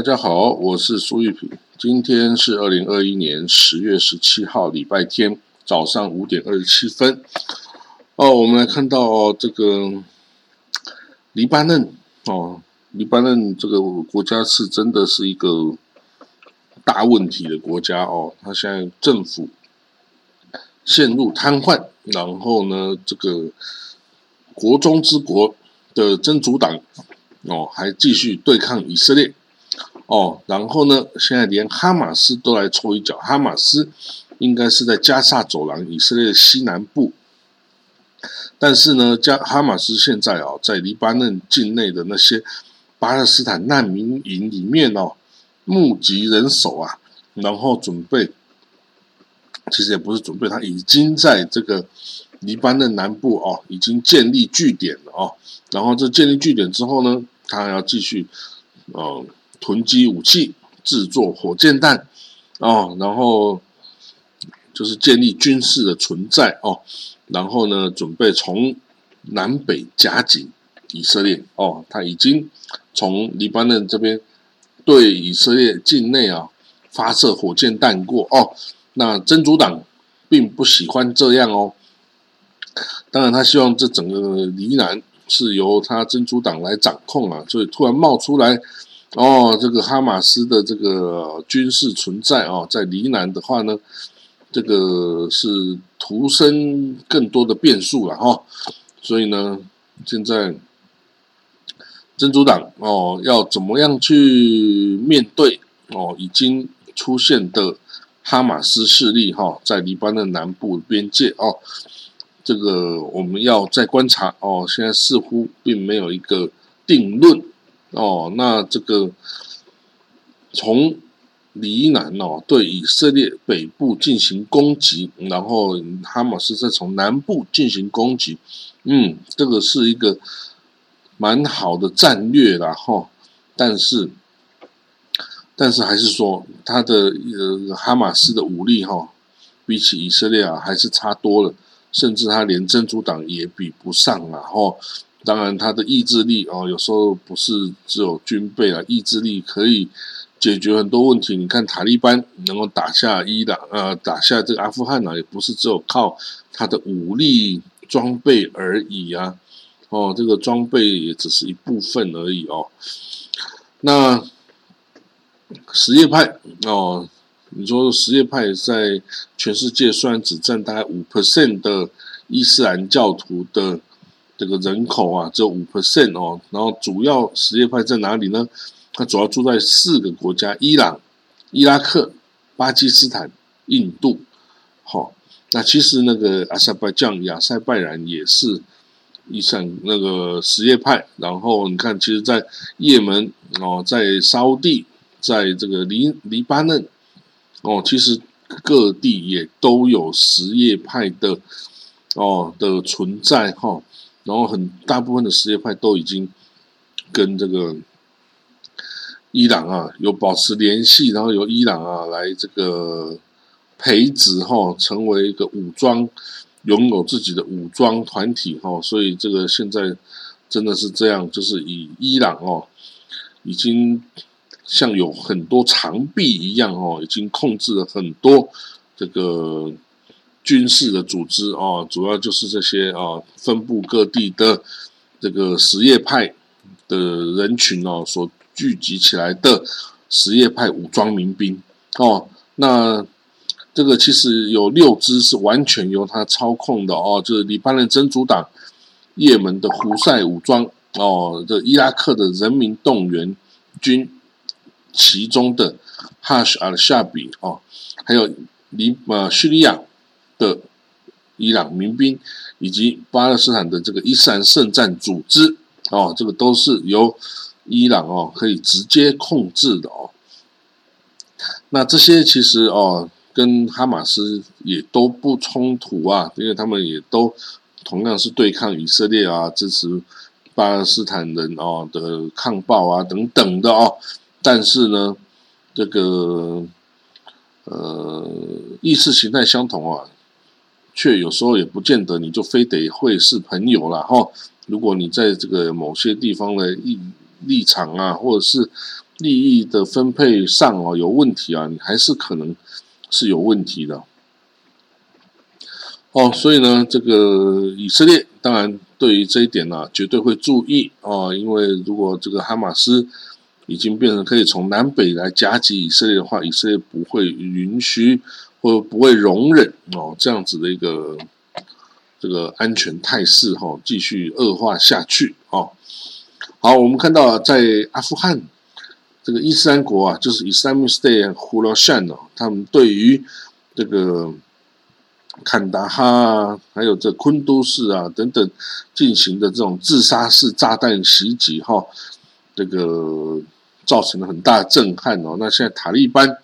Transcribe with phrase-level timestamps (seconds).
[0.00, 1.50] 大家好，我是苏玉平。
[1.78, 7.22] 今天是二零二一年十月十七号，礼拜天早上五点二十七分。
[8.16, 10.02] 哦，我们来看到这个
[11.34, 11.92] 黎巴嫩
[12.24, 15.74] 哦，黎巴嫩这个国家是真的是一个
[16.82, 18.32] 大问题的国家哦。
[18.40, 19.50] 它现在政府
[20.82, 23.50] 陷入瘫痪，然后呢，这个
[24.54, 25.54] 国中之国
[25.92, 26.80] 的真主党
[27.42, 29.34] 哦，还继续对抗以色列。
[30.10, 31.06] 哦，然后呢？
[31.20, 33.16] 现在连哈马斯都来抽一脚。
[33.18, 33.88] 哈马斯
[34.38, 37.12] 应该是在加萨走廊，以色列的西南部。
[38.58, 42.42] 但是呢，加哈马斯现在哦，在黎巴嫩境内的那些
[42.98, 45.12] 巴勒斯坦难民营里面哦，
[45.64, 46.98] 募集人手啊，
[47.34, 48.32] 然后准备，
[49.70, 51.86] 其实也不是准备，他已经在这个
[52.40, 55.34] 黎巴嫩南部哦，已经建立据点了哦。
[55.70, 58.26] 然后这建立据点之后呢，他要继续，
[58.92, 59.24] 嗯。
[59.60, 62.06] 囤积武器，制作火箭弹，
[62.58, 63.60] 哦，然后
[64.72, 66.80] 就是建立军事的存在哦，
[67.26, 68.74] 然后呢，准备从
[69.22, 70.50] 南北夹紧
[70.92, 72.48] 以色列哦，他已经
[72.94, 74.18] 从黎巴嫩这边
[74.84, 76.48] 对以色列境内啊
[76.88, 78.56] 发射火箭弹过哦，
[78.94, 79.82] 那真主党
[80.30, 81.74] 并不喜欢这样哦，
[83.10, 88.58] 当然他希望这整个黎南是由他真主党来掌控啊，所以突然冒出来。
[89.16, 93.76] 哦，这个哈马斯的这个军事存在哦，在黎南的话呢，
[94.52, 98.40] 这个是徒生更多的变数了哈。
[99.02, 99.58] 所以呢，
[100.06, 100.54] 现在
[102.16, 107.74] 真主党哦，要怎么样去面对哦，已经出现的
[108.22, 111.58] 哈马斯势力哈，在黎巴嫩南部边界哦，
[112.44, 114.64] 这个我们要再观察哦。
[114.68, 116.48] 现在似乎并没有一个
[116.86, 117.42] 定论。
[117.90, 119.10] 哦，那这个
[120.52, 120.96] 从
[121.52, 128.38] 黎南哦对以色列北部进行攻击，然后哈马斯再从南部进行攻击，
[128.84, 130.16] 嗯，这个是一个
[131.16, 133.08] 蛮好的战略啦，哈。
[133.56, 134.08] 但是，
[135.54, 139.10] 但是还是说他的呃哈马斯的武力哈，
[139.66, 141.52] 比起以色列啊还是差多了，
[141.92, 144.76] 甚至他连珍珠党也比不上啊，哈。
[145.22, 147.52] 当然，他的意志力哦，有时候不是
[147.86, 149.86] 只有军备啊，意志力可以
[150.38, 151.36] 解决很多问题。
[151.36, 156.16] 你看塔利班能够打下伊朗，呃，打下这个阿富汗呢，也不是只有靠
[156.54, 159.36] 他的武力装备而已啊。
[159.90, 162.68] 哦，这个装备也只是一部分而已哦。
[163.82, 164.24] 那
[165.74, 167.06] 什叶派哦，
[167.50, 169.02] 你说什叶派在
[169.36, 171.90] 全世界虽然只占大概五 percent 的
[172.28, 173.80] 伊斯兰教徒的。
[174.40, 176.40] 这个人口啊，只有五 percent 哦。
[176.48, 178.48] 然后主要什叶派在哪里呢？
[178.94, 180.98] 它主要住在四个国家：伊朗、
[181.50, 182.10] 伊拉克、
[182.56, 183.30] 巴基斯坦、
[183.66, 184.18] 印度。
[184.82, 185.12] 好，
[185.52, 188.62] 那其实那个阿塞拜疆、亚塞拜然也是
[189.28, 191.06] 伊斯那个什叶派。
[191.16, 192.42] 然后你看，其实，在
[192.78, 193.30] 也门
[193.60, 194.86] 哦，在沙地，
[195.20, 196.86] 在这个黎黎巴嫩
[197.60, 198.18] 哦，其实
[198.64, 201.38] 各地也都有什叶派的
[202.14, 203.82] 哦的存在哈。
[204.24, 206.28] 然后很大部分的什叶派都已经
[207.10, 207.74] 跟这个
[209.32, 213.18] 伊朗啊有保持联系，然后由伊朗啊来这个
[213.78, 216.08] 培植哈，成为一个武装，
[216.64, 218.80] 拥有自己的武装团体哈。
[218.82, 219.96] 所以这个现在
[220.48, 222.66] 真的是这样，就是以伊朗哦，
[223.42, 224.02] 已经
[224.64, 228.48] 像有很多长臂一样哦，已经控制了很多
[228.96, 229.72] 这个。
[230.42, 234.62] 军事的组织啊，主要就是这些啊，分布各地的
[235.20, 236.34] 这个什叶派
[236.88, 236.98] 的
[237.36, 239.62] 人群哦，所聚集起来的
[240.08, 241.62] 什叶派武装民兵
[241.98, 242.26] 哦。
[242.56, 243.04] 那
[243.74, 248.48] 这个其实有六支是完全由他操控的哦，就是黎巴嫩真主党、
[249.14, 253.36] 也门的胡塞武装哦，这伊拉克的人民动员
[253.80, 254.10] 军，
[254.92, 255.76] 其中的
[256.20, 257.60] 哈什阿尔夏比哦，
[258.04, 258.28] 还有
[258.70, 259.78] 黎呃叙利亚。
[260.40, 260.58] 的
[261.36, 262.18] 伊朗民兵
[262.58, 265.56] 以及巴勒斯坦的这个伊斯兰圣战组织
[265.90, 267.16] 哦，这个都是由
[267.64, 270.10] 伊朗哦可以直接控制的哦。
[271.70, 277.34] 那这些其实哦跟哈马斯也都不冲突啊，因为他们也都
[277.84, 280.02] 同样是对抗以色列啊，支持
[280.54, 283.96] 巴勒斯坦人哦的抗暴啊等等的哦。
[284.42, 285.16] 但是呢，
[285.74, 286.66] 这个
[287.64, 288.30] 呃
[288.82, 290.04] 意识形态相同啊。
[291.00, 294.28] 却有时候也不见得你就非得会是朋友了哈。
[294.66, 296.98] 如果你在这个某些地方的立
[297.46, 298.68] 立场啊，或者是
[299.16, 302.54] 利益的分配上哦有问题啊，你还是可能
[303.08, 304.02] 是有问题的。
[306.12, 313.08] 哦，所以呢，这个以色列当然对于这一点呢，绝对会注意哦，因为如果这个哈马斯
[313.64, 318.20] 已经变成可以从南北来夹击以色列的话，以色列不会允许
[318.60, 321.16] 或不会容忍哦这样子的一个
[322.18, 325.70] 这个安全态势哈继续恶化下去哦。
[326.60, 327.62] 好，我们看到在
[327.92, 328.40] 阿富汗
[329.22, 333.24] 这个伊斯兰国啊，就是 Islamic State 呼罗珊哦，他们对于
[333.74, 334.32] 这个。
[335.42, 338.50] 坎达哈啊，还有这昆都市啊等等
[338.92, 341.82] 进行的这种自杀式炸弹袭击哈，
[342.54, 343.40] 这个
[343.86, 345.36] 造成了很大的震撼哦。
[345.38, 346.36] 那现在塔利班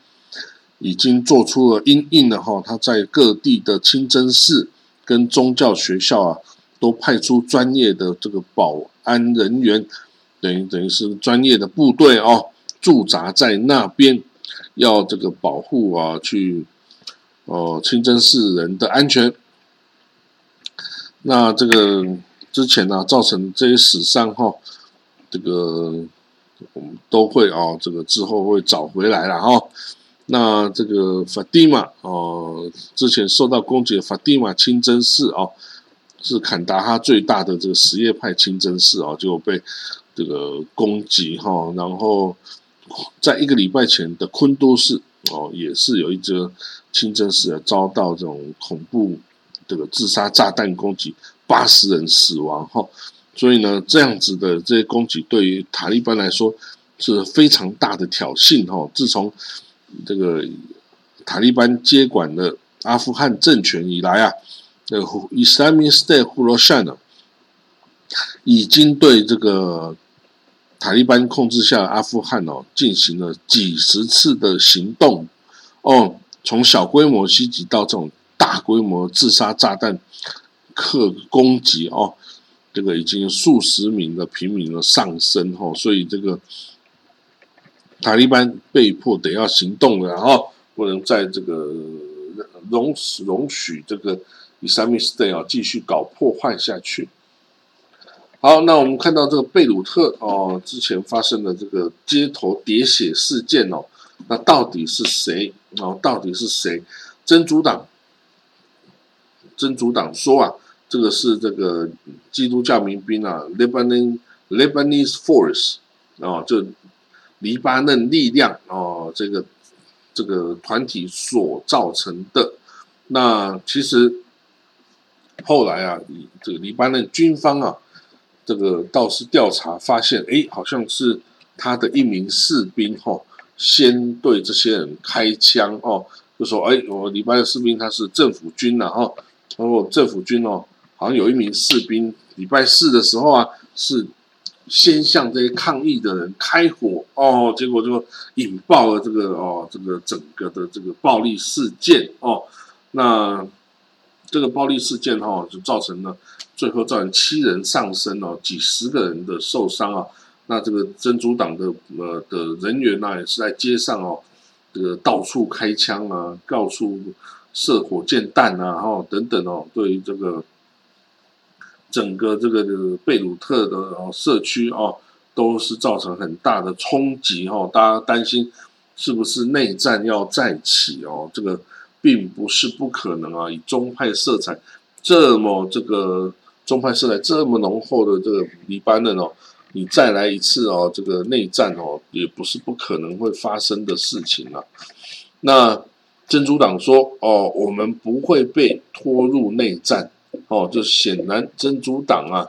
[0.79, 4.69] 已经做出了应应了哈，他在各地的清真寺
[5.05, 6.39] 跟宗教学校啊，
[6.79, 9.87] 都派出专业的这个保安人员，
[10.41, 12.47] 等于等于是专业的部队哦，
[12.81, 14.23] 驻扎在那边，
[14.75, 16.67] 要这个保护啊去。
[17.49, 19.33] 哦，清真寺人的安全。
[21.23, 22.05] 那这个
[22.51, 24.53] 之前呢，造成这些死伤哈，
[25.31, 25.95] 这个
[26.73, 29.63] 我们都会哦，这个之后会找回来了哈。
[30.27, 35.51] 那这个法蒂玛哦，之前受到攻击的法蒂玛清真寺哦，
[36.23, 39.61] 是坎达哈最大的这个什叶派清真寺哦，就被
[40.15, 41.73] 这个攻击哈。
[41.77, 42.37] 然后
[43.21, 45.01] 在一个礼拜前的昆都市
[45.31, 46.53] 哦，也是有一则。
[46.93, 49.19] 清真寺遭到这种恐怖
[49.69, 51.15] 这个自杀炸弹攻击，
[51.47, 52.83] 八十人死亡哈，
[53.35, 56.55] 所以呢，这样子的这些攻击对于塔利班来说
[56.99, 58.91] 是非常大的挑衅哈。
[58.95, 59.31] 自从
[60.05, 60.45] 这个
[61.25, 64.33] 塔利班接管了阿富汗政权以来啊，
[64.85, 66.97] 这个 Islamic State 呼罗珊呢，
[68.45, 69.97] 已经对这个
[70.79, 75.27] 塔利班控制下阿富汗哦进行了几十次的行动
[75.83, 76.17] 哦。
[76.45, 79.99] 从小规模袭击到这种大规模自杀炸弹
[80.75, 82.15] 客攻击哦，
[82.73, 86.39] 这个已经数十名的平民的上升哦，所以这个
[88.07, 91.75] 塔利班被迫得要行动了哦，不能在这个
[92.71, 92.95] 容
[93.25, 94.17] 容许这个
[94.63, 97.09] Islamic State 啊继续搞破坏下去。
[98.41, 103.85] 好，那我们看到这个贝鲁特哦，之前发生的这个街头喋血事件哦。
[104.29, 105.53] 那到底是谁？
[105.81, 106.81] 哦，到底是谁？
[107.25, 107.89] 真主党，
[109.57, 110.55] 真主党说啊，
[110.89, 111.91] 这个是这个
[112.31, 114.21] 基督教民兵啊，Lebanon
[114.51, 115.79] Lebanese Force
[116.19, 116.65] 哦，就
[117.41, 119.45] 黎巴嫩力量哦，这个
[120.15, 122.55] 这个团体所造成的。
[123.09, 124.13] 那其实
[125.45, 126.01] 后来啊，
[126.43, 127.77] 这个黎巴嫩军方啊，
[128.45, 131.21] 这个倒是调查发现，哎，好像是
[131.57, 133.21] 他的一名士兵哈。
[133.59, 136.05] 先对这些人开枪哦，
[136.39, 139.17] 就说：“哎，我礼拜的士兵他是政府军然后
[139.57, 140.63] 然后政府军哦，
[140.97, 144.07] 好像有一名士兵礼拜四的时候啊，是
[144.69, 148.05] 先向这些抗议的人开火哦，结果就
[148.35, 152.43] 引爆了这个哦，这个整个的这个暴力事件哦。
[152.93, 153.47] 那
[154.31, 156.17] 这个暴力事件哈，就造成了
[156.57, 160.05] 最后造成七人丧生哦，几十个人的受伤啊。”
[160.49, 164.21] 那这个真主党的呃的人员呢，也是在街上哦，
[164.73, 167.01] 这个到处开枪啊，到处
[167.53, 170.43] 射火箭弹啊，哈等等哦，对于这个
[171.97, 172.63] 整个这个
[173.07, 174.95] 贝鲁特的社区哦，
[175.35, 177.71] 都是造成很大的冲击哦。
[177.73, 178.53] 大家担心
[178.99, 181.31] 是不是内战要再起哦？
[181.33, 181.59] 这个
[182.03, 183.51] 并不是不可能啊。
[183.51, 184.59] 以宗派色彩
[185.03, 186.31] 这么这个
[186.67, 189.33] 宗派色彩这么浓厚的这个黎巴嫩哦。
[189.73, 194.63] 你再来一次哦，这个内战哦，也不是不可能会发生的事情啊。
[195.41, 195.83] 那
[196.29, 200.11] 珍珠党说哦，我们不会被拖入内战
[200.49, 202.49] 哦，就显然珍珠党啊，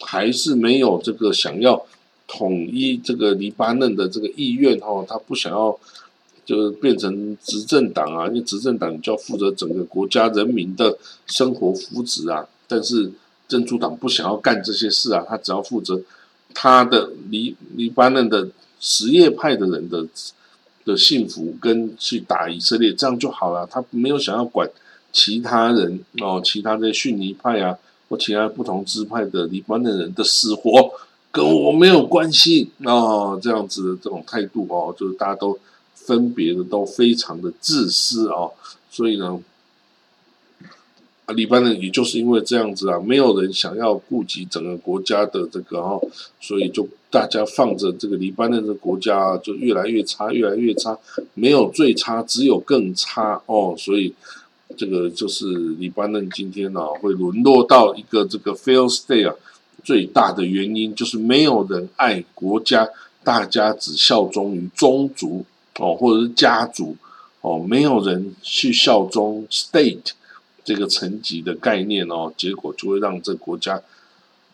[0.00, 1.84] 还是没有这个想要
[2.26, 5.78] 统一这个黎巴嫩的这个意愿哦，他不想要
[6.44, 10.96] 就是变成执政党啊，因为执政党就要负责整个国家人民的
[11.26, 13.10] 生活福祉啊，但是
[13.48, 16.00] 珍珠党不想要干这些事啊，他只要负责。
[16.54, 18.46] 他的黎黎巴嫩的
[18.78, 20.06] 什叶派的人的
[20.84, 24.68] 的幸福跟去打以色列这样就好了，他没有想要管
[25.12, 27.78] 其他人哦，其他的逊尼派啊
[28.08, 30.90] 或其他不同支派的黎巴嫩人的死活
[31.30, 35.58] 跟我没有关系哦，这样子的这种态度哦，就是大家都
[35.94, 38.52] 分别的都非常的自私哦，
[38.90, 39.40] 所以呢，
[41.26, 46.00] 啊，黎巴嫩也就是因为这样子啊，没有人想要顾及整个国家的这个哦，
[46.40, 50.98] 所以就大家放着这个黎巴嫩的国家就越来越差，越来越差，
[51.34, 54.12] 没有最差，只有更差哦，所以
[54.76, 55.46] 这个就是
[55.78, 59.34] 黎巴嫩今天呢会沦落到一个这个 fail state 啊，
[59.84, 62.88] 最大的原因就是没有人爱国家，
[63.24, 65.44] 大家只效忠于宗族
[65.78, 66.96] 哦，或者是家族
[67.40, 70.12] 哦，没有人去效忠 state。
[70.64, 73.82] 这个层级的概念哦，结果就会让这国家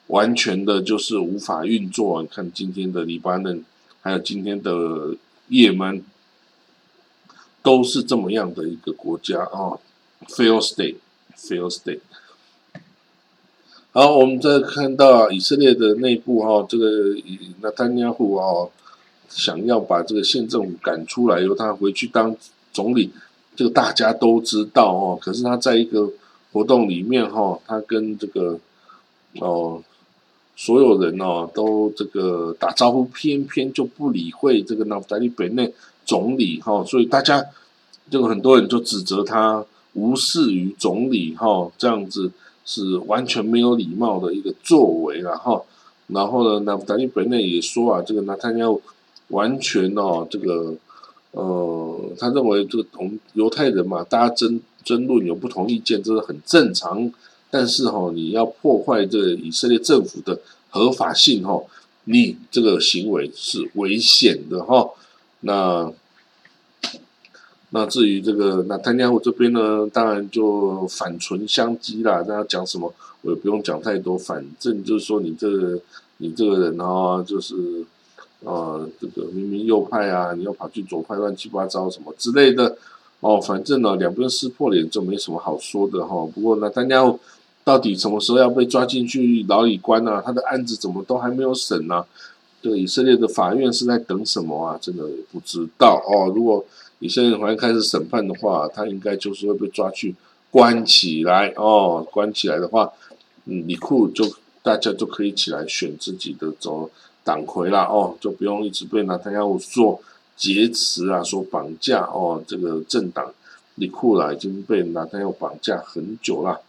[0.06, 2.22] 完全的就是无法运作。
[2.22, 3.62] 你看今天的黎巴嫩，
[4.00, 5.14] 还有今天的
[5.48, 6.02] 也门，
[7.62, 9.76] 都是这么样的一个国家啊
[10.26, 12.00] ，fail state，fail state。
[13.92, 17.16] 好，我们再看到以色列的内部哈，这个
[17.60, 18.68] 那丹尼亚胡啊，
[19.28, 22.36] 想要把这个县政府赶出来，由他回去当
[22.72, 23.10] 总理。
[23.56, 26.12] 这个大家都知道哦，可是他在一个
[26.52, 28.60] 活动里面哈，他跟这个
[29.40, 29.82] 哦
[30.54, 35.72] 所有人哦都这个打招呼，偏偏就不理会这个纳夫达利本内
[36.04, 37.44] 总理哈，所以大家
[38.08, 39.64] 就很多人就指责他
[39.98, 42.30] 无视于总理哈，这样子
[42.64, 45.62] 是完全没有礼貌的一个作为了哈。
[46.08, 48.78] 然后呢，纳夫达利本内也说啊，这个纳坦要
[49.28, 50.74] 完全哦这个。
[51.32, 57.12] 呃，他认为这个同犹太人嘛，大家争争论有不同意见，这是很正常。
[57.50, 60.40] 但是哈，你要破坏这个以色列政府的
[60.70, 61.62] 合法性哈，
[62.04, 64.88] 你这个行为是危险的哈。
[65.40, 65.92] 那
[67.70, 72.24] 那至于这个那丹尼尔这边呢，当然就反唇相讥啦。
[72.26, 75.80] 那要讲什么，我也不用讲太多，反正就是说你这个
[76.18, 77.84] 你这个人啊，就是。
[78.44, 82.78] 呃，这个明明右派啊，你要跑去左派，乱七八糟什么之类的，
[83.18, 86.24] 哦，反正呢，两边撕破脸就没什么好说的哈。
[86.32, 87.02] 不过呢，丹家
[87.64, 90.22] 到底什么时候要被抓进去牢里关呢？
[90.24, 92.04] 他的案子怎么都还没有审呢？
[92.62, 94.78] 这个以色列的法院是在等什么啊？
[94.80, 96.32] 真的不知道哦。
[96.32, 96.64] 如果
[97.00, 100.14] 以色列法院开始审判的话，他应该就是会被抓去
[100.50, 102.06] 关起来哦。
[102.10, 102.92] 关起来的话，
[103.44, 104.24] 嗯，李库就
[104.62, 106.90] 大家就可以起来选自己的走。
[107.24, 110.00] 党魁啦，哦，就不用一直被拿他要做
[110.34, 113.34] 劫持啊，说绑架哦，这个政党
[113.74, 116.62] 里库啦已经被拿他要绑架很久了。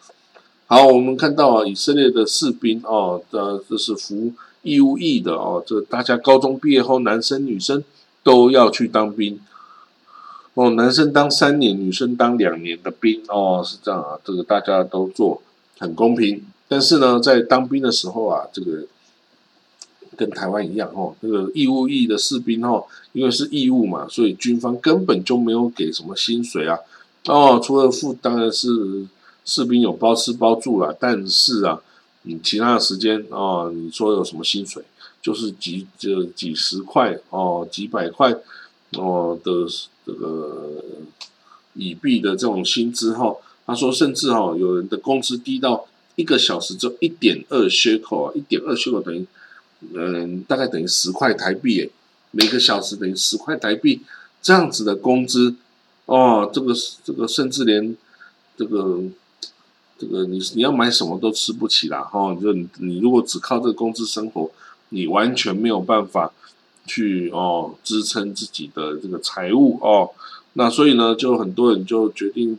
[0.68, 7.82] 好，我们看到啊，以色列的士兵哦，这这是服义务役的哦，这大家高中毕业后，男生女生
[8.22, 9.40] 都要去当兵
[10.54, 15.42] 哦，男生当三年，女生当两年的兵哦，是这样啊，这个大家都做
[15.78, 16.44] 很公平。
[16.68, 18.86] 但是呢，在当兵的时候啊，这个。
[20.18, 26.78] 跟台湾一样哦，那个义务役的士兵哦，因为是义务嘛，所以军方根本就没有给什么薪水啊。
[27.28, 28.68] 哦，除了付当然是
[29.46, 31.80] 士兵有包吃包住了，但是啊，
[32.24, 34.84] 你其他的时间哦，你说有什么薪水，
[35.22, 38.36] 就是几就几十块哦，几百块
[38.98, 39.52] 哦的
[40.06, 40.84] 这个
[41.74, 43.36] 以币的这种薪资哈。
[43.66, 49.26] 他说，甚至哈，有人的工资低到一个小时就一点二缺口啊，一点二缺口等于。
[49.94, 51.90] 嗯，大概等于十块台币，诶，
[52.32, 54.02] 每个小时等于十块台币，
[54.42, 55.56] 这样子的工资，
[56.06, 57.96] 哦，这个这个甚至连
[58.58, 59.02] 这个
[59.98, 64.52] 这个你你要买什么都吃不起啦，哈，就你如果只靠这个工资生活，
[64.90, 66.34] 你完全没有办法
[66.90, 70.10] 去哦支撑自己的这个财务哦，
[70.54, 72.58] 那所以呢，就很多人就决定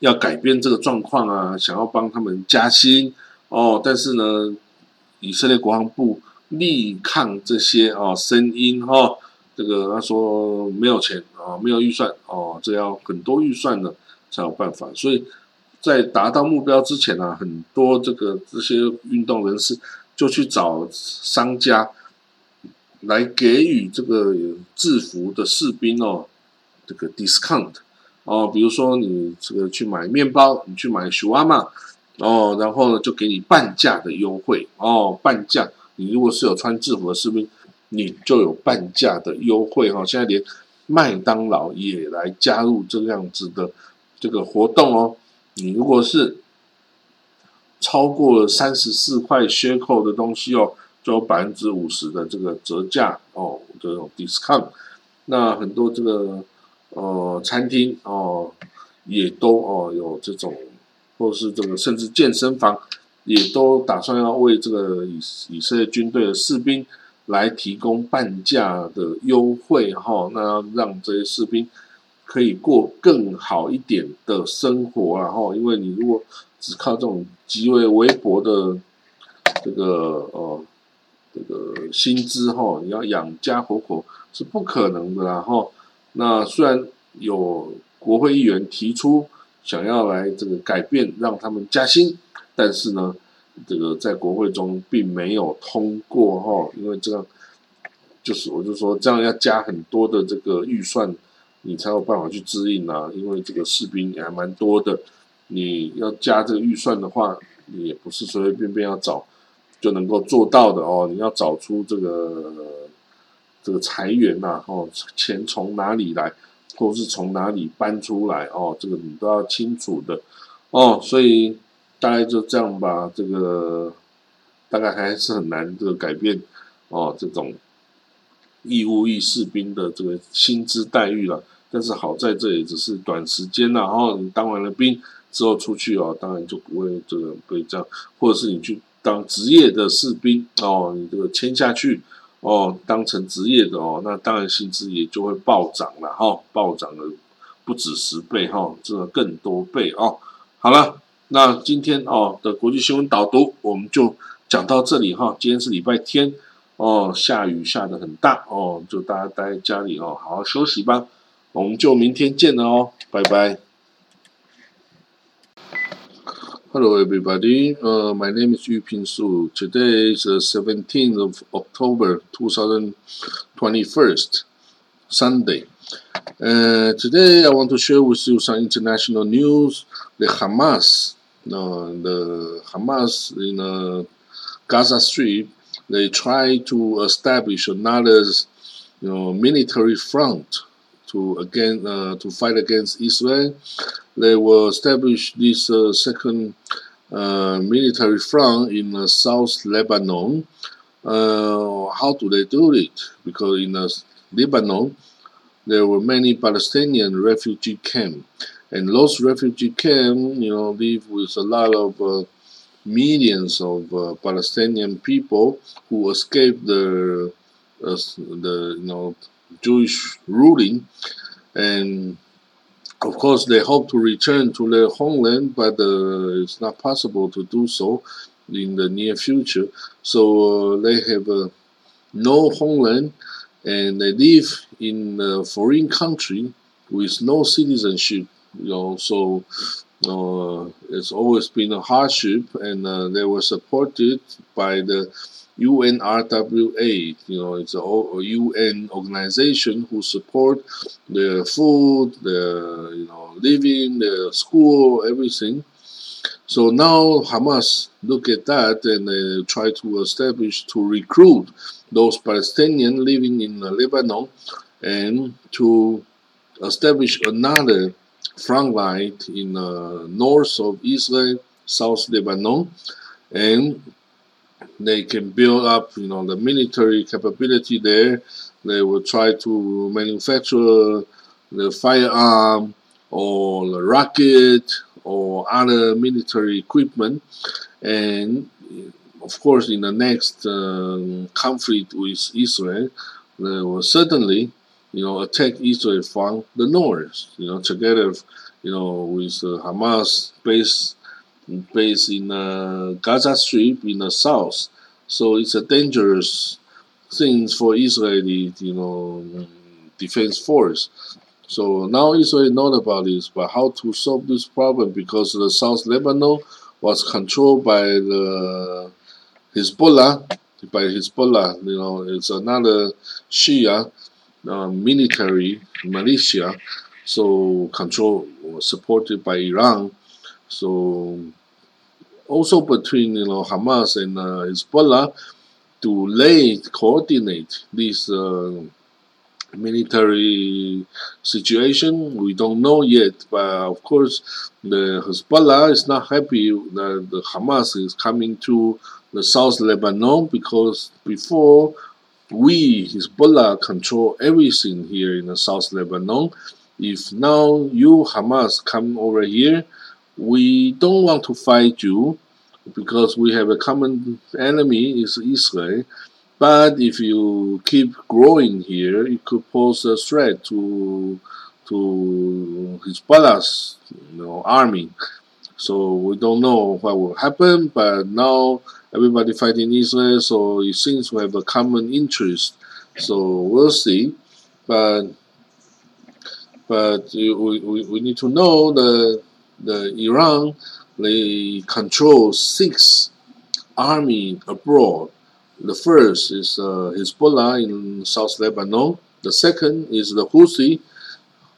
[0.00, 3.14] 要改变这个状况啊，想要帮他们加薪
[3.48, 4.54] 哦，但是呢。
[5.20, 9.16] 以色列国防部力抗这些哦声音哈，
[9.56, 13.90] 这个他说没有钱啊，没有预算哦，这要很多预算呢
[14.30, 14.86] 才有办法。
[14.94, 15.24] 所以
[15.80, 18.76] 在达到目标之前呢，很多这个这些
[19.08, 19.76] 运动人士
[20.14, 21.90] 就去找商家
[23.00, 24.34] 来给予这个
[24.74, 26.26] 制服的士兵哦
[26.86, 27.74] 这个 discount
[28.24, 31.66] 哦，比如说你这个去买面包，你去买雪玛。
[32.18, 35.68] 哦，然后呢，就给你半价的优惠哦，半价。
[35.96, 37.46] 你如果是有穿制服的士兵，
[37.90, 40.02] 你就有半价的优惠哈。
[40.02, 40.42] 现在连
[40.86, 43.70] 麦当劳也来加入这样子的
[44.18, 45.14] 这个活动哦。
[45.56, 46.38] 你如果是
[47.80, 50.72] 超过了三十四块缺扣的东西哦，
[51.12, 54.68] 有百分之五十的这个折价哦，这种 discount。
[55.26, 56.44] 那很多这个
[56.90, 58.52] 呃餐厅哦，
[59.06, 60.54] 也都哦有这种。
[61.18, 62.78] 或是这个，甚至健身房
[63.24, 66.84] 也都打算要为这个以以色列军队的士兵
[67.24, 71.66] 来提供半价的优惠哈，那让这些士兵
[72.26, 76.22] 可以过更好一点的生活，然后，因为你如果
[76.60, 78.78] 只靠这种极为微薄的
[79.64, 80.60] 这个呃
[81.36, 84.02] 这个薪资哈，你要养家活口
[84.32, 85.26] 是不可能的。
[85.26, 85.72] 然后，
[86.14, 86.82] 那虽然
[87.18, 89.26] 有国会议员提出
[89.62, 92.16] 想要来这个改变，让他们加薪，
[92.54, 93.14] 但是呢，
[93.66, 97.26] 这个在国会中并没有通过哈，因为这样
[98.22, 101.14] 就是我就说这样要加很多的这个预算。
[101.68, 105.00] 你才有办法去支应啊，因为这个士兵也还蛮多的，
[105.48, 109.26] 你要加这个预算的话，你也不是随随便便要找
[109.86, 111.08] 就能够做到的哦。
[111.08, 112.52] 你要找出这个
[113.62, 116.32] 这个裁员呐，哦，钱从哪里来，
[116.74, 120.20] 或是从哪里搬出来哦，这个你都要清楚的
[120.70, 120.98] 哦。
[121.00, 121.56] 所以
[122.00, 123.92] 大概就这样吧，这个
[124.68, 126.42] 大概还是很难这个改变
[126.88, 127.54] 哦，这种
[128.64, 131.44] 义务役士兵的这个薪资待遇了。
[131.70, 135.00] 但是好在这也只是短时间然后你当完了兵
[135.30, 137.86] 之后出去哦，当然就不会这个被这样，
[138.18, 142.00] 或者是你去当职业的士兵哦，你这个签下去
[142.40, 147.12] 哦，当成职业的哦，那当然薪资也就会暴涨了哈，暴涨了
[147.64, 150.18] 不止十倍哈，这个更多倍哦。
[150.58, 150.96] 好了，
[151.28, 154.16] 那今天哦的国际新闻导读我们就
[154.48, 156.34] 讲到这里哈，今天是礼拜天
[156.76, 161.06] 哦，下雨下的很大哦，就大家待在家里哦，好好休息吧。
[161.52, 163.65] 我们就明天见了哦，拜拜。
[166.78, 167.74] Hello, everybody.
[167.82, 169.50] Uh, my name is Yu Ping Su.
[169.54, 174.16] Today is the 17th of October, 2021,
[175.08, 175.64] Sunday.
[176.38, 179.86] Uh, today, I want to share with you some international news.
[180.18, 181.14] The Hamas,
[181.46, 184.04] uh, the Hamas in uh,
[184.68, 185.48] Gaza Strip,
[185.88, 188.20] they try to establish another,
[189.00, 190.58] you know, military front
[191.06, 193.54] to again uh, to fight against Israel.
[194.16, 196.54] They will establish this uh, second
[197.12, 200.46] uh, military front in uh, South Lebanon.
[201.04, 203.00] Uh, how do they do it?
[203.24, 203.76] Because in
[204.32, 204.96] Lebanon,
[205.66, 208.26] there were many Palestinian refugee camps,
[208.70, 212.26] and those refugee camps, you know, live with a lot of
[212.84, 213.90] millions of
[214.22, 217.32] Palestinian people who escaped the
[217.80, 219.14] the you know
[219.62, 220.86] Jewish ruling,
[221.54, 222.16] and
[223.02, 227.44] of course they hope to return to their homeland, but uh, it's not possible to
[227.44, 228.02] do so
[228.52, 229.68] in the near future.
[230.02, 230.20] So
[230.74, 231.48] uh, they have uh,
[232.12, 233.12] no homeland,
[233.64, 236.52] and they live in a foreign country
[236.90, 238.26] with no citizenship.
[238.58, 239.44] You know, so
[240.06, 244.20] uh, it's always been a hardship, and uh, they were supported
[244.54, 245.12] by the
[245.58, 250.62] UNRWA, you know, it's a UN organization who support
[251.08, 255.64] the food, the you know living, the school, everything.
[256.46, 261.48] So now Hamas look at that and they try to establish to recruit
[261.90, 264.28] those Palestinians living in Lebanon
[264.82, 266.04] and to
[266.62, 267.94] establish another
[268.36, 272.70] front line in uh, north of Israel, South Lebanon,
[273.32, 273.82] and
[274.80, 278.22] they can build up, you know, the military capability there.
[278.64, 281.02] They will try to manufacture
[281.52, 282.74] the firearm
[283.10, 284.72] or the rocket
[285.04, 287.22] or other military equipment.
[287.82, 288.50] And
[289.22, 292.88] of course, in the next um, conflict with Israel,
[293.38, 294.50] they will certainly,
[294.92, 298.12] you know, attack Israel from the north, you know, together,
[298.62, 300.32] you know, with uh, Hamas
[301.72, 304.68] based in uh, Gaza Strip in the south.
[305.06, 306.58] So it's a dangerous
[307.12, 309.46] thing for Israeli, you know,
[309.98, 310.88] defense force.
[311.46, 315.86] So now Israel know about this, but how to solve this problem because the South
[315.86, 316.40] Lebanon
[316.80, 318.90] was controlled by the
[319.54, 320.28] Hezbollah,
[320.72, 322.90] by Hezbollah, you know, it's another
[323.30, 323.90] Shia
[324.48, 326.54] uh, military militia,
[327.04, 328.26] so control
[328.60, 329.92] supported by Iran.
[330.48, 331.20] So
[332.28, 335.14] also between you know Hamas and uh, Hezbollah
[335.82, 338.62] to lay coordinate this uh,
[339.54, 340.86] military
[341.22, 342.16] situation.
[342.16, 347.76] We don't know yet, but of course the Hezbollah is not happy that the Hamas
[347.76, 348.78] is coming to
[349.12, 351.74] the South Lebanon because before
[352.30, 356.30] we Hezbollah control everything here in the South Lebanon.
[356.78, 359.64] If now you Hamas come over here
[360.16, 362.18] we don't want to fight you
[362.74, 365.84] because we have a common enemy is Israel.
[366.38, 371.18] But if you keep growing here, it could pose a threat to
[371.68, 373.76] to Hezbollah's
[374.12, 374.90] you know, army.
[375.56, 378.60] So we don't know what will happen, but now
[378.94, 382.54] everybody fighting Israel, so it seems we have a common interest.
[382.98, 384.14] So we'll see.
[384.66, 385.08] But
[386.68, 389.22] but we, we, we need to know the
[389.58, 390.54] the Iran
[390.98, 393.10] they control six
[393.76, 395.10] army abroad.
[395.60, 398.98] The first is uh, Hezbollah in South Lebanon.
[399.22, 400.80] The second is the Houthi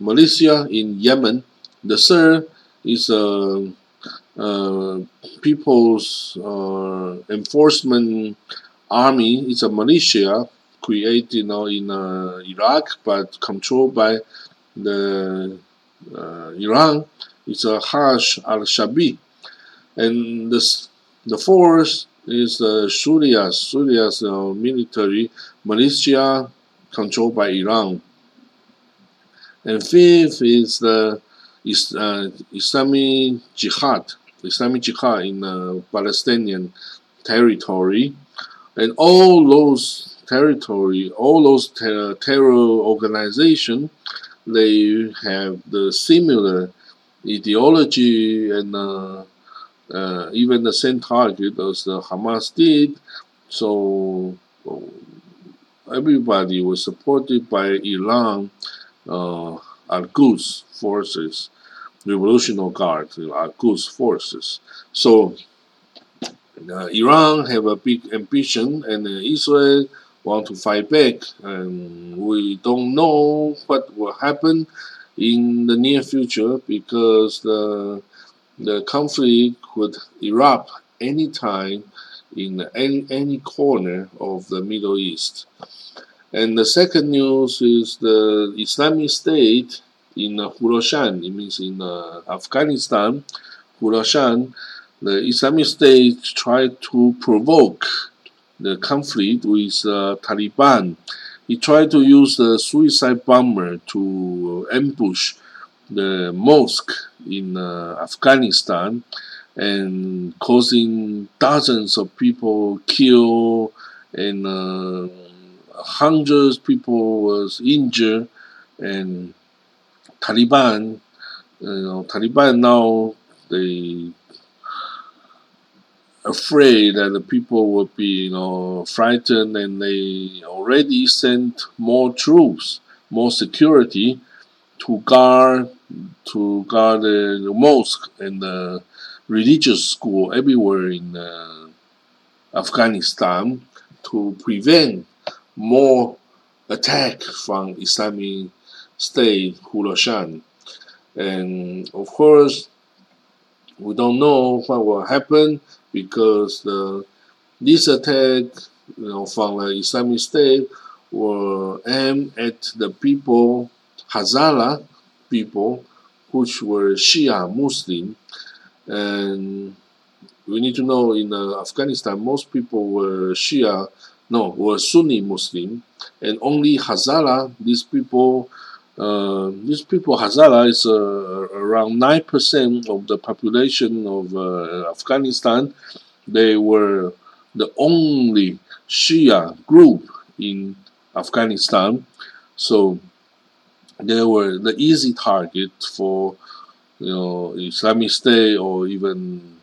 [0.01, 1.45] militia in Yemen.
[1.85, 2.49] The third
[2.85, 3.67] is uh,
[4.37, 5.01] uh,
[5.43, 8.37] People's uh, Enforcement
[8.91, 9.51] Army.
[9.51, 10.49] It's a militia
[10.81, 14.19] created you know, in uh, Iraq but controlled by
[14.77, 15.59] the
[16.17, 17.05] uh, Iran.
[17.49, 19.17] It's a Hashd al-Shaabi.
[19.97, 20.89] And this,
[21.25, 24.23] the fourth is the Shurias, Shurias
[24.55, 25.31] military
[25.65, 26.51] militia
[26.93, 28.03] controlled by Iran.
[29.65, 31.21] And fifth is the
[31.65, 34.13] is, uh, Islamic Jihad,
[34.45, 36.73] Islamic Jihad in uh, Palestinian
[37.25, 38.15] territory.
[38.77, 42.53] And all those territory, all those ter terror
[42.93, 43.91] organizations,
[44.47, 46.71] they have the similar
[47.27, 49.25] ideology and uh,
[49.93, 52.99] uh, even the same target as the Hamas did.
[53.49, 54.37] So
[55.93, 58.51] everybody was supported by Iran,
[59.09, 59.57] uh,
[59.91, 61.51] Al-Quds forces,
[62.05, 64.61] Revolutionary Guard, Al-Quds forces.
[64.93, 65.35] So
[66.71, 69.87] uh, Iran have a big ambition, and uh, Israel
[70.25, 74.67] want to fight back, and we don't know what will happen
[75.19, 78.03] in the near future because the
[78.59, 81.85] the conflict could erupt anytime
[82.37, 85.47] in any, any corner of the Middle East.
[86.33, 89.81] And the second news is the Islamic State
[90.17, 93.25] in Khurasan, it means in uh, Afghanistan,
[93.81, 94.53] Khurasan,
[95.01, 97.87] the Islamic State tried to provoke
[98.59, 100.97] the conflict with uh, Taliban.
[101.49, 105.35] He tried to use the suicide bomber to ambush
[105.91, 106.93] the mosque
[107.27, 109.03] in uh, Afghanistan
[109.57, 113.73] and causing dozens of people killed
[114.13, 115.09] and uh,
[115.75, 118.29] hundreds of people was injured
[118.79, 119.33] and
[120.21, 121.01] Taliban
[121.61, 123.15] you know Taliban now
[123.49, 124.13] they
[126.25, 132.81] afraid that the people would be you know frightened and they already sent more troops
[133.11, 134.21] more security
[134.79, 135.69] to guard
[136.25, 138.83] to guard the mosque and the
[139.29, 141.67] religious school everywhere in uh,
[142.55, 143.63] Afghanistan
[144.03, 145.07] to prevent
[145.57, 146.17] more
[146.69, 148.51] attack from Islamic
[148.97, 150.41] State Khurasan.
[151.17, 152.69] And of course,
[153.79, 155.61] we don't know what will happen
[155.93, 157.05] because the,
[157.61, 158.45] this attack
[158.97, 160.69] you know, from the Islamic State
[161.11, 163.71] were aimed at the people,
[164.11, 164.85] Hazara
[165.31, 165.85] people,
[166.31, 168.17] which were Shia Muslim.
[168.87, 169.77] And
[170.47, 173.89] we need to know in uh, Afghanistan, most people were Shia,
[174.31, 175.83] no, were Sunni Muslim,
[176.21, 178.51] and only Hazara, these people,
[178.99, 185.73] uh, these people, Hazara is uh, around 9% of the population of uh, Afghanistan.
[186.27, 187.13] They were
[187.55, 188.59] the only
[188.89, 190.77] Shia group in
[191.15, 192.05] Afghanistan.
[192.57, 192.99] So
[194.01, 196.37] they were the easy target for
[196.99, 199.59] you know Islamic State or even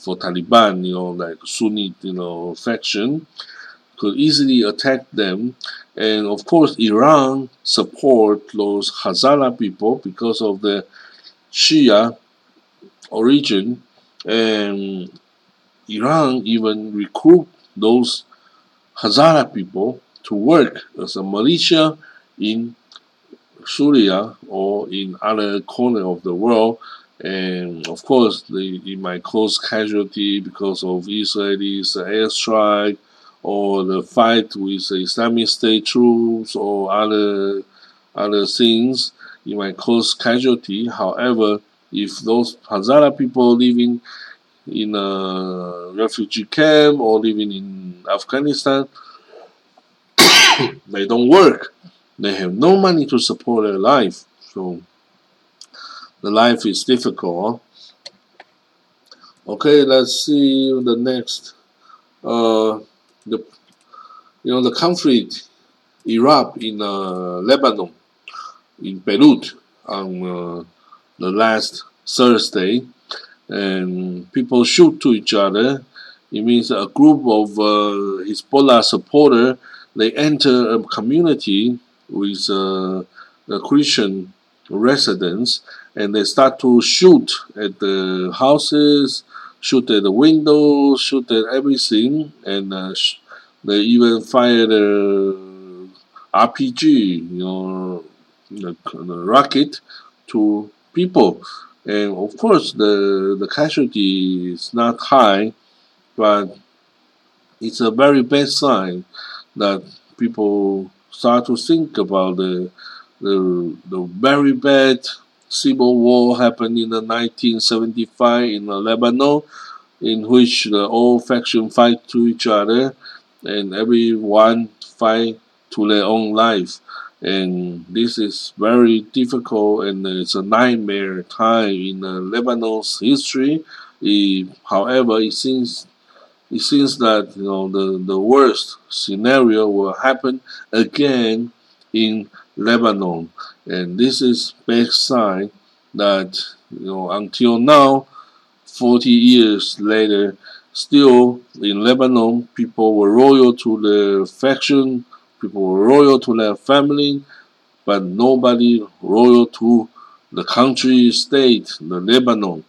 [0.00, 3.26] for Taliban, you know, like Sunni, you know, faction
[3.98, 5.54] could easily attack them.
[5.96, 10.86] And of course, Iran support those Hazara people because of the
[11.52, 12.16] Shia
[13.10, 13.82] origin,
[14.24, 15.10] and
[15.88, 18.24] Iran even recruit those
[18.96, 21.98] Hazara people to work as a militia
[22.38, 22.74] in
[23.66, 26.78] Syria or in other corner of the world.
[27.20, 32.98] And of course, they, it might cause casualty because of Israelis airstrike
[33.42, 37.62] or the fight with the Islamic State troops or other
[38.14, 39.12] other things.
[39.44, 40.88] It might cause casualty.
[40.88, 44.00] However, if those Hazara people living
[44.66, 48.88] in a refugee camp or living in Afghanistan,
[50.88, 51.74] they don't work
[52.22, 54.24] they have no money to support their life.
[54.40, 54.80] So
[56.20, 57.62] the life is difficult.
[59.46, 61.54] Okay, let's see the next.
[62.22, 62.78] Uh,
[63.26, 63.38] the
[64.42, 65.48] you know the conflict
[66.06, 67.92] erupt in uh, Lebanon,
[68.82, 69.52] in Beirut,
[69.86, 70.64] on uh,
[71.18, 72.82] the last Thursday,
[73.48, 75.84] and people shoot to each other.
[76.32, 79.58] It means a group of uh, Hezbollah supporter
[79.94, 83.04] they enter a community with uh,
[83.46, 84.32] the Christian
[84.70, 85.60] residents,
[85.94, 89.24] and they start to shoot at the houses,
[89.62, 92.92] shoot at the windows, shoot at everything, and uh,
[93.64, 95.88] they even fire the
[96.34, 98.04] RPG, you know,
[98.50, 99.80] the, the rocket
[100.26, 101.40] to people.
[101.86, 105.52] And of course, the, the casualty is not high,
[106.16, 106.56] but
[107.60, 109.04] it's a very bad sign
[109.54, 109.82] that
[110.18, 112.70] people start to think about the
[113.20, 114.98] the, the very bad
[115.52, 119.42] civil war happened in the 1975 in Lebanon,
[120.00, 122.94] in which the all factions fight to each other,
[123.44, 125.38] and everyone fight
[125.70, 126.80] to their own life
[127.22, 133.64] and this is very difficult and it's a nightmare time in Lebanon's history.
[134.00, 135.86] It, however, it seems
[136.50, 140.40] it seems that you know the, the worst scenario will happen
[140.72, 141.52] again
[141.92, 143.30] in Lebanon,
[143.66, 145.50] and this is big sign
[145.94, 146.38] that
[146.70, 148.06] you know until now,
[148.66, 150.36] 40 years later,
[150.72, 155.04] still in Lebanon, people were loyal to the faction
[155.42, 157.20] People were loyal to their family,
[157.84, 159.88] but nobody loyal to
[160.30, 162.62] the country, state, the Lebanon.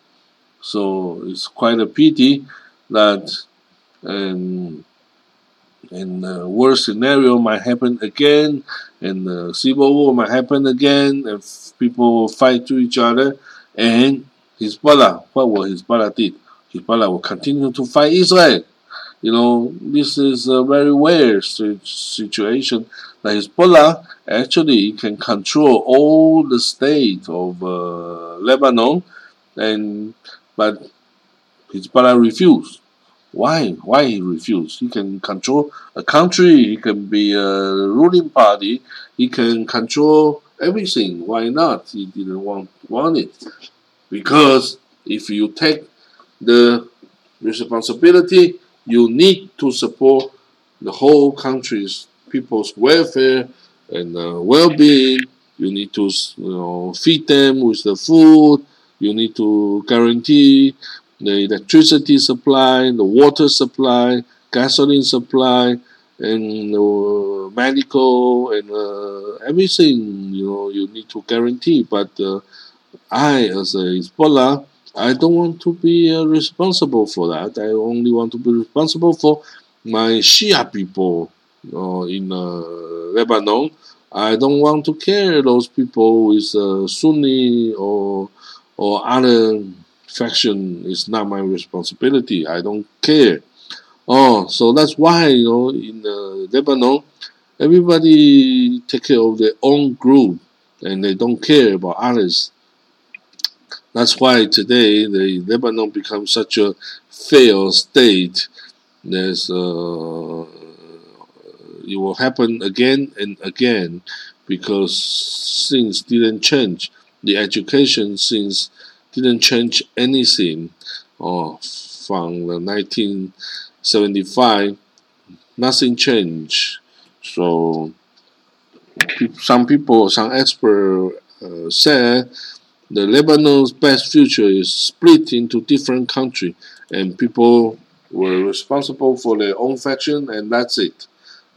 [0.59, 2.43] So it's quite a pity
[2.89, 3.31] that
[4.01, 4.83] and
[5.93, 8.63] and the worst scenario might happen again,
[8.99, 11.43] and the civil war might happen again, and
[11.77, 13.37] people fight to each other.
[13.75, 14.25] And
[14.59, 16.33] Hezbollah, what will his Hezbollah did?
[16.73, 18.63] Hezbollah will continue to fight Israel.
[19.21, 22.85] You know, this is a very weird situation.
[23.21, 29.03] The Hezbollah actually can control all the state of uh, Lebanon,
[29.55, 30.13] and
[30.57, 30.81] but
[31.73, 32.79] Hezbollah refused.
[33.33, 33.71] Why?
[33.71, 34.79] Why he refused?
[34.79, 36.55] He can control a country.
[36.55, 38.81] He can be a ruling party.
[39.17, 41.25] He can control everything.
[41.25, 41.89] Why not?
[41.89, 43.33] He didn't want want it
[44.09, 45.83] because if you take
[46.39, 46.87] the
[47.41, 50.31] responsibility you need to support
[50.81, 53.47] the whole country's people's welfare
[53.89, 55.19] and uh, well-being.
[55.57, 58.65] You need to you know, feed them with the food.
[58.99, 60.75] You need to guarantee
[61.23, 65.77] the electricity supply, the water supply, gasoline supply,
[66.19, 70.33] and uh, medical and uh, everything.
[70.33, 71.83] You know, you need to guarantee.
[71.83, 72.39] But uh,
[73.11, 77.57] I, as a Hezbollah, I don't want to be uh, responsible for that.
[77.57, 79.41] I only want to be responsible for
[79.83, 81.31] my Shia people
[82.07, 82.59] in uh,
[83.17, 83.71] Lebanon.
[84.11, 88.29] I don't want to care those people with uh, Sunni or
[88.77, 89.63] or other
[90.13, 92.47] faction is not my responsibility.
[92.47, 93.41] I don't care.
[94.07, 97.03] Oh, so that's why you know in uh, Lebanon,
[97.59, 100.39] everybody take care of their own group
[100.81, 102.51] and they don't care about others.
[103.93, 106.75] That's why today the Lebanon becomes such a
[107.09, 108.47] failed state.
[109.03, 110.45] There's uh,
[111.87, 114.01] it will happen again and again
[114.47, 116.91] because things didn't change.
[117.23, 118.69] The education things
[119.13, 120.71] didn't change anything
[121.19, 121.55] uh,
[122.07, 124.77] from the 1975.
[125.57, 126.79] Nothing changed.
[127.21, 127.93] So
[129.39, 132.29] some people, some experts uh, said
[132.91, 136.55] the Lebanon's best future is split into different countries,
[136.91, 137.79] and people
[138.11, 141.07] were responsible for their own faction, and that's it.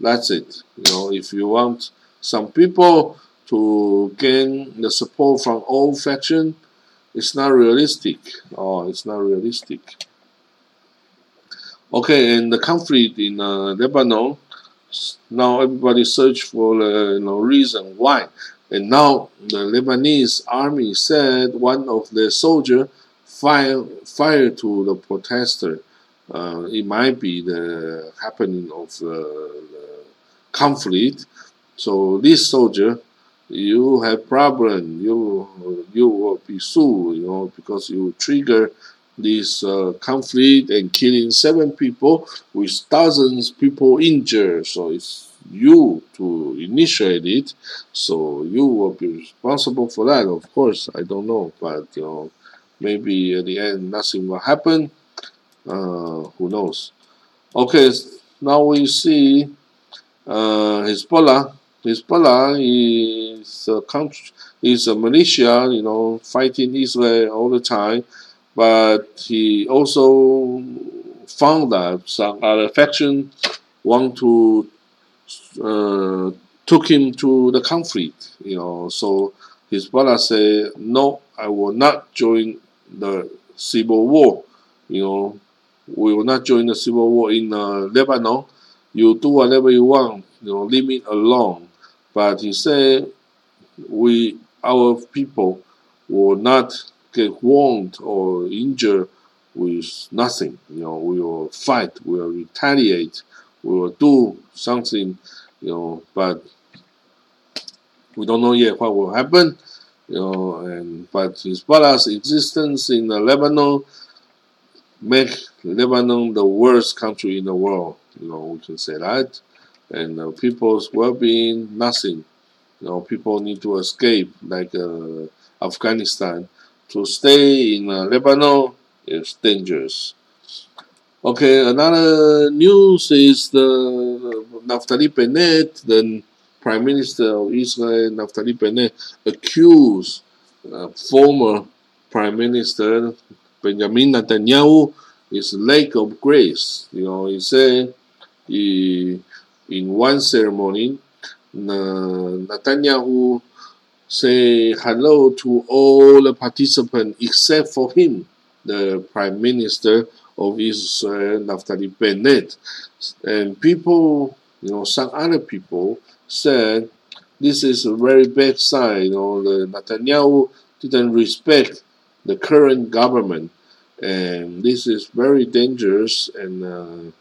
[0.01, 0.63] That's it.
[0.77, 1.91] You know, if you want
[2.21, 6.57] some people to gain the support from all faction,
[7.17, 8.19] it's not realistic.
[8.57, 9.81] Oh, it's not realistic.
[11.93, 14.37] Okay, and the conflict in uh, Lebanon,
[15.31, 18.27] now everybody search for the you know, reason why.
[18.71, 22.89] And now the Lebanese army said one of the soldier
[23.25, 25.81] fired, fired to the protester.
[26.31, 30.05] Uh, it might be the happening of the, the
[30.53, 31.25] conflict.
[31.77, 32.99] So this soldier,
[33.49, 35.01] you have problem.
[35.01, 35.49] You
[35.93, 37.17] you will be sued.
[37.19, 38.71] You know because you trigger
[39.19, 44.67] this uh, conflict and killing seven people with thousands people injured.
[44.67, 47.55] So it's you to initiate it,
[47.93, 50.27] so you will be responsible for that.
[50.27, 52.31] Of course, I don't know, but you know,
[52.81, 54.91] maybe at the end nothing will happen.
[55.67, 56.93] Uh, who knows?
[57.57, 57.91] Okay,
[58.41, 59.45] now we see
[60.27, 61.56] uh, Hezbollah.
[61.87, 68.05] Hezbollah is a country, he's a militia, you know, fighting Israel all the time,
[68.55, 70.63] but he also
[71.27, 73.31] found that some other faction
[73.85, 74.69] want to
[75.63, 76.31] uh,
[76.67, 78.89] took him to the conflict, you know.
[78.89, 79.33] So
[79.71, 82.59] his brother said, "No, I will not join
[82.91, 84.45] the civil war.
[84.89, 85.41] You know,
[85.87, 88.45] we will not join the civil war in uh, Lebanon.
[88.93, 90.25] You do whatever you want.
[90.43, 91.69] You know, leave me alone."
[92.17, 93.13] But he said,
[94.03, 94.39] "We,
[94.73, 95.51] our people,
[96.09, 96.69] will not
[97.13, 99.09] get wounded or injured
[99.55, 99.89] with
[100.23, 100.55] nothing.
[100.75, 101.93] You know, we will fight.
[102.07, 103.17] We will retaliate.
[103.63, 104.17] We will do
[104.55, 105.09] something."
[105.61, 106.37] You know, but
[108.17, 109.47] we don't know yet what will happen,
[110.09, 110.39] you know,
[110.73, 113.85] and but Hezbollah's existence in Lebanon
[115.15, 115.33] make
[115.65, 119.29] Lebanon the worst country in the world, you know, we can say that,
[119.91, 122.25] and uh, people's well-being, nothing,
[122.81, 125.27] you know, people need to escape like uh,
[125.63, 126.49] Afghanistan.
[126.91, 128.73] To stay in uh, Lebanon
[129.07, 130.15] is dangerous.
[131.25, 136.23] Okay, another news is the Naftali Bennett, the
[136.61, 138.95] Prime Minister of Israel, Naftali Bennett,
[139.25, 140.23] accused
[140.73, 141.65] uh, former
[142.11, 143.13] Prime Minister
[143.63, 144.95] Benjamin Netanyahu
[145.31, 146.87] is lack of grace.
[146.93, 147.95] You know, he said
[148.47, 149.21] he,
[149.69, 150.99] in one ceremony,
[151.55, 153.41] Netanyahu
[154.09, 158.29] say hello to all the participants except for him,
[158.65, 160.07] the Prime Minister
[160.39, 162.57] of Israel, Naftali Bennett.
[163.25, 165.99] And people, you know, some other people
[166.29, 166.89] said
[167.41, 169.03] this is a very bad sign.
[169.05, 170.51] You know, the Netanyahu
[170.81, 171.83] didn't respect
[172.25, 173.51] the current government,
[174.03, 176.29] and this is very dangerous.
[176.35, 177.13] And uh,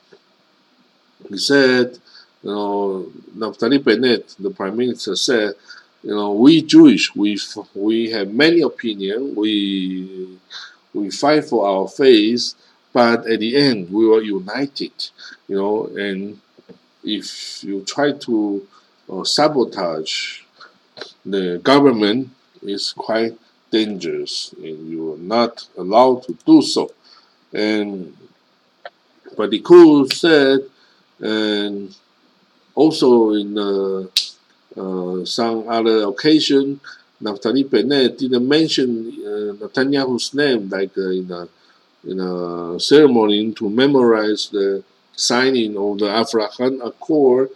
[1.30, 2.00] he said,
[2.46, 5.56] you know, Naftali Bennett, the prime minister, said,
[6.04, 7.40] you know, we Jewish, we
[7.74, 10.38] we have many opinions, we
[10.94, 12.54] we fight for our faith,
[12.94, 14.94] but at the end we were united,
[15.48, 16.40] you know, and
[17.04, 18.68] if you try to
[19.08, 20.42] or sabotage
[21.26, 22.30] the government
[22.64, 23.38] it's quite
[23.72, 26.92] dangerous and you are not allowed to do so.
[27.54, 28.16] And
[29.36, 30.62] but the cool said,
[31.20, 31.96] and
[32.76, 34.06] also in uh,
[34.80, 36.80] uh, some other occasion,
[37.22, 41.48] Naftali Bennett didn't mention uh, Netanyahu's name, like uh, in a
[42.06, 44.84] in a ceremony to memorize the
[45.16, 47.50] signing of the Abraham Accord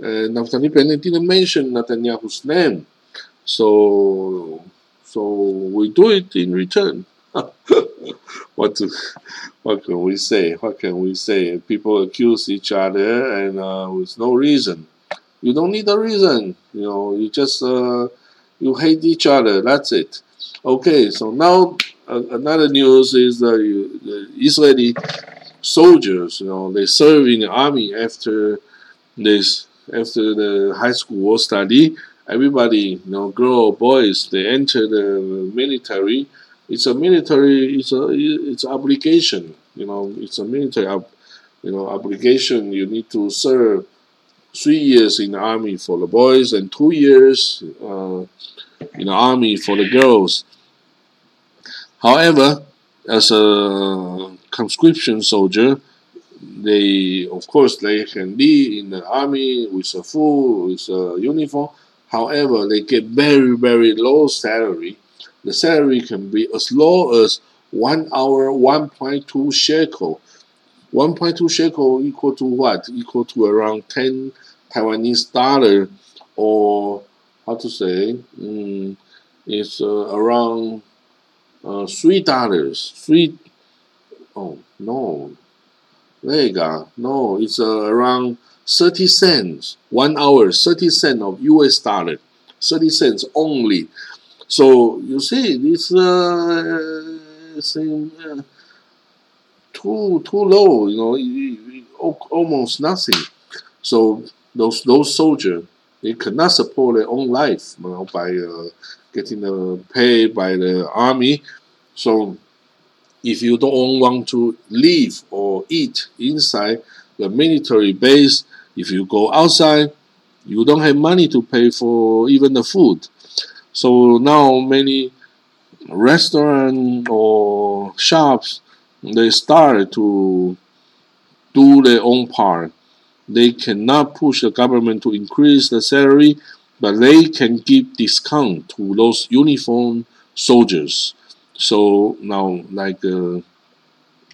[0.00, 2.86] Naftali Bennett didn't mention Netanyahu's name.
[3.44, 4.62] So,
[5.04, 5.22] so
[5.72, 7.04] we do it in return.
[8.54, 8.90] what to,
[9.62, 10.54] what can we say?
[10.54, 11.58] What can we say?
[11.58, 14.86] People accuse each other and uh, with no reason.
[15.40, 16.56] You don't need a reason.
[16.74, 18.08] You know, you just uh,
[18.58, 19.62] you hate each other.
[19.62, 20.22] That's it.
[20.64, 21.76] Okay, so now
[22.08, 23.56] uh, another news is the,
[24.02, 24.94] the Israeli
[25.60, 26.40] soldiers.
[26.40, 28.58] You know, they serve in the army after
[29.16, 31.96] this after the high school study,
[32.28, 36.26] everybody, you know, girl, boys, they enter the military.
[36.68, 37.78] It's a military.
[37.78, 39.54] It's a it's obligation.
[39.74, 40.86] You know, it's a military,
[41.62, 42.72] you know, obligation.
[42.72, 43.86] You need to serve
[44.54, 48.20] three years in the army for the boys and two years uh,
[48.94, 50.44] in the army for the girls.
[52.02, 52.62] However,
[53.08, 55.80] as a conscription soldier,
[56.40, 61.68] they of course they can be in the army with a full with a uniform
[62.08, 64.96] however they get very very low salary
[65.48, 70.20] the salary can be as low as one hour 1.2 shekel.
[70.92, 72.86] 1.2 shekel equal to what?
[72.92, 74.32] Equal to around 10
[74.70, 75.88] taiwanese dollar
[76.36, 77.02] or
[77.46, 78.94] how to say mm,
[79.46, 80.82] it's uh, around
[81.64, 82.92] uh, three dollars.
[82.94, 83.38] Three
[84.36, 85.32] oh no.
[86.22, 86.86] Vega.
[86.96, 92.18] No, it's uh, around 30 cents, one hour, 30 cents of US dollar,
[92.60, 93.88] 30 cents only.
[94.48, 97.18] So you see, this uh,
[97.56, 98.42] uh,
[99.72, 101.86] too too low, you know,
[102.30, 103.20] almost nothing.
[103.82, 104.24] So
[104.54, 105.64] those those soldiers,
[106.02, 108.68] they cannot support their own life, you know, by uh,
[109.12, 111.42] getting the pay by the army.
[111.94, 112.36] So
[113.24, 116.82] if you don't want to live or eat inside
[117.18, 118.44] the military base,
[118.76, 119.92] if you go outside,
[120.46, 123.08] you don't have money to pay for even the food.
[123.78, 125.12] So now many
[125.88, 128.60] restaurants or shops
[129.04, 130.56] they start to
[131.54, 132.72] do their own part.
[133.28, 136.38] They cannot push the government to increase the salary,
[136.80, 141.14] but they can give discount to those uniform soldiers.
[141.54, 143.42] So now, like uh,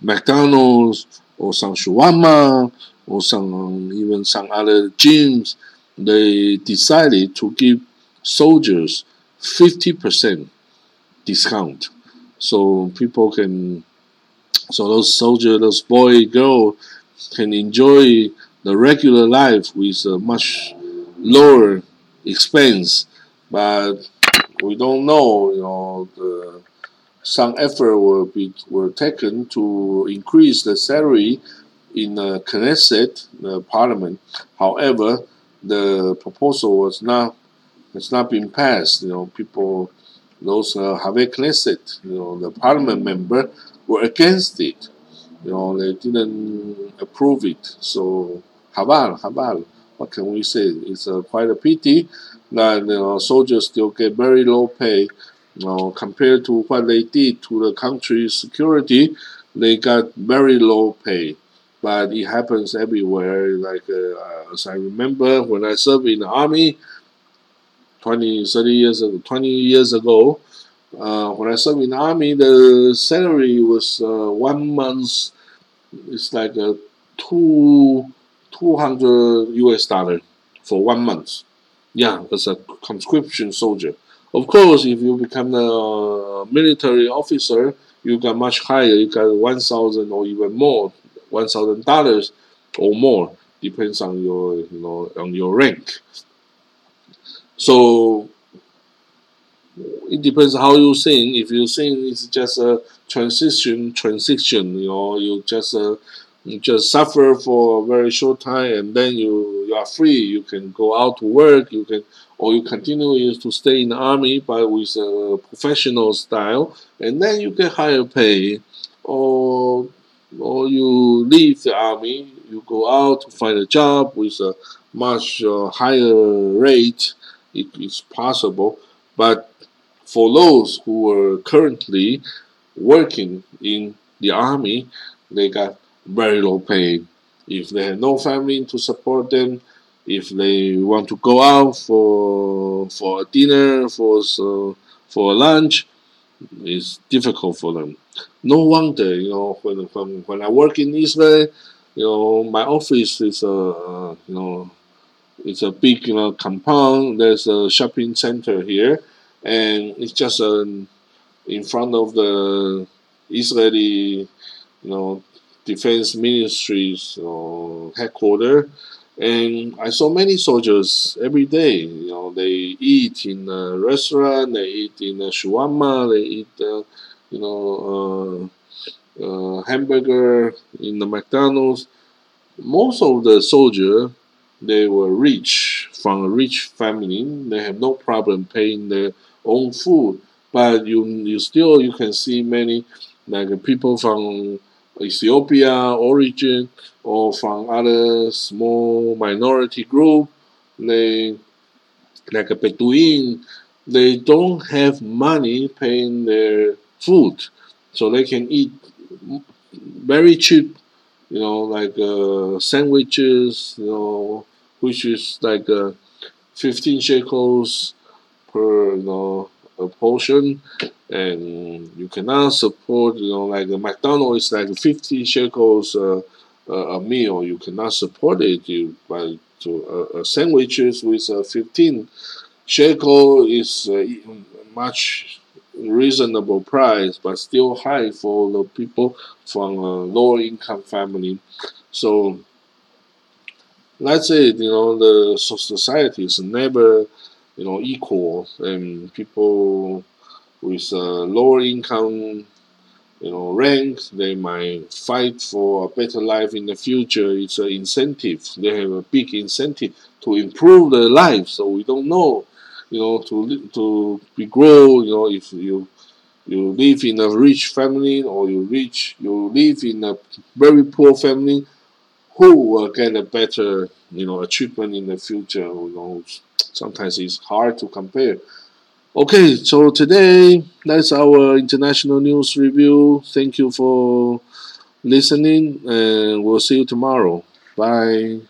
[0.00, 2.72] McDonald's or some shawarma
[3.06, 5.56] or some even some other gyms,
[5.98, 7.82] they decided to give
[8.22, 9.04] soldiers
[9.44, 10.48] 50%
[11.24, 11.90] discount.
[12.38, 13.84] So people can,
[14.70, 16.76] so those soldiers, those boy, girl
[17.34, 18.30] can enjoy
[18.62, 20.74] the regular life with a much
[21.18, 21.82] lower
[22.24, 23.06] expense.
[23.50, 24.08] But
[24.62, 26.62] we don't know, you know, the,
[27.22, 31.40] some effort will be were taken to increase the salary
[31.94, 34.20] in the Knesset, the parliament.
[34.58, 35.18] However,
[35.62, 37.36] the proposal was not
[37.94, 39.02] it's not been passed.
[39.02, 39.90] You know, people,
[40.40, 43.50] those uh, Have Knesset, you know, the parliament member
[43.86, 44.88] were against it.
[45.44, 47.76] You know, they didn't approve it.
[47.80, 48.42] So,
[48.76, 49.64] Haval, Haval,
[49.96, 50.66] what can we say?
[50.66, 52.08] It's uh, quite a pity
[52.52, 55.08] that you know, soldiers still get very low pay.
[55.56, 59.14] You know, compared to what they did to the country's security,
[59.54, 61.36] they got very low pay.
[61.80, 63.50] But it happens everywhere.
[63.50, 66.78] Like uh, as I remember, when I served in the army,
[68.04, 70.38] 20, 30 years ago, 20 years ago,
[71.00, 75.30] uh, when I served in the army, the salary was uh, one month.
[76.08, 76.76] It's like a
[77.16, 78.12] two
[78.50, 80.20] 200 US dollar
[80.62, 81.44] for one month.
[81.94, 83.94] Yeah, as a conscription soldier.
[84.34, 88.94] Of course, if you become a military officer, you got much higher.
[89.00, 90.92] You got 1,000 or even more,
[91.32, 92.30] $1,000
[92.78, 96.00] or more, depends on your, you know, on your rank.
[97.56, 98.28] So
[100.10, 101.34] it depends how you sing.
[101.36, 104.78] If you sing, it's just a transition, transition.
[104.78, 105.96] You know, you just uh,
[106.44, 110.20] you just suffer for a very short time, and then you you are free.
[110.34, 111.72] You can go out to work.
[111.72, 112.04] You can
[112.38, 117.40] or you continue to stay in the army, but with a professional style, and then
[117.40, 118.60] you get higher pay,
[119.02, 119.88] or
[120.38, 120.86] or you
[121.26, 122.32] leave the army.
[122.50, 124.54] You go out to find a job with a
[124.92, 126.14] much uh, higher
[126.58, 127.14] rate.
[127.54, 128.78] It is possible,
[129.16, 129.50] but
[130.04, 132.22] for those who are currently
[132.76, 134.88] working in the army,
[135.30, 137.02] they got very low pay.
[137.46, 139.60] If they have no family to support them,
[140.06, 144.76] if they want to go out for for a dinner, for so,
[145.08, 145.86] for a lunch,
[146.62, 147.96] it's difficult for them.
[148.42, 151.48] No wonder, you know, when when, when I work in Israel,
[151.94, 154.70] you know, my office is a uh, you know,
[155.44, 157.20] it's a big you know compound.
[157.20, 159.00] There's a shopping center here,
[159.42, 160.88] and it's just um,
[161.46, 162.86] in front of the
[163.30, 164.28] Israeli,
[164.82, 165.22] you know,
[165.64, 168.68] defense ministries or headquarters.
[169.16, 171.82] And I saw many soldiers every day.
[171.82, 176.82] You know, they eat in a restaurant, they eat in a shawarma, they eat, uh,
[177.30, 178.50] you know,
[179.20, 181.86] uh, uh, hamburger in the McDonald's.
[182.58, 184.10] Most of the soldiers,
[184.66, 187.24] they were rich from a rich family.
[187.50, 189.12] They have no problem paying their
[189.44, 190.20] own food,
[190.52, 192.84] but you you still you can see many
[193.28, 194.58] like people from
[195.00, 196.68] Ethiopia origin
[197.02, 200.28] or from other small minority group,
[200.78, 201.36] they
[202.32, 203.44] like a Bedouin,
[203.86, 207.44] they don't have money paying their food,
[207.92, 208.72] so they can eat
[209.82, 210.76] very cheap,
[211.30, 214.46] you know, like uh, sandwiches, you know,
[214.84, 215.92] which is like uh,
[216.54, 217.94] 15 shekels
[218.52, 220.60] per, you know, a portion,
[221.10, 226.20] and you cannot support, you know, like a McDonald's is like 50 shekels uh,
[226.96, 227.42] a meal.
[227.44, 229.70] You cannot support it you, by to
[230.14, 232.08] uh, sandwiches with uh, 15
[232.66, 234.04] shekel is uh,
[234.74, 235.40] much
[235.76, 241.38] reasonable price, but still high for the people from a lower income family.
[241.90, 242.40] So
[244.00, 244.56] that's it.
[244.56, 247.06] You know, the society is never
[247.56, 250.04] you know equal and people
[250.62, 252.46] with lower income
[253.20, 257.68] you know rank they might fight for a better life in the future it's an
[257.68, 262.44] incentive they have a big incentive to improve their life so we don't know
[262.90, 265.86] you know to to be grow you know if you
[266.46, 270.16] you live in a rich family or you rich you live in a
[270.56, 271.66] very poor family
[272.36, 276.22] who will get a better you know achievement in the future you know
[276.72, 278.38] sometimes it's hard to compare.
[279.16, 283.22] Okay, so today that's our international news review.
[283.26, 284.40] Thank you for
[285.04, 287.44] listening, and we'll see you tomorrow.
[287.76, 288.40] Bye.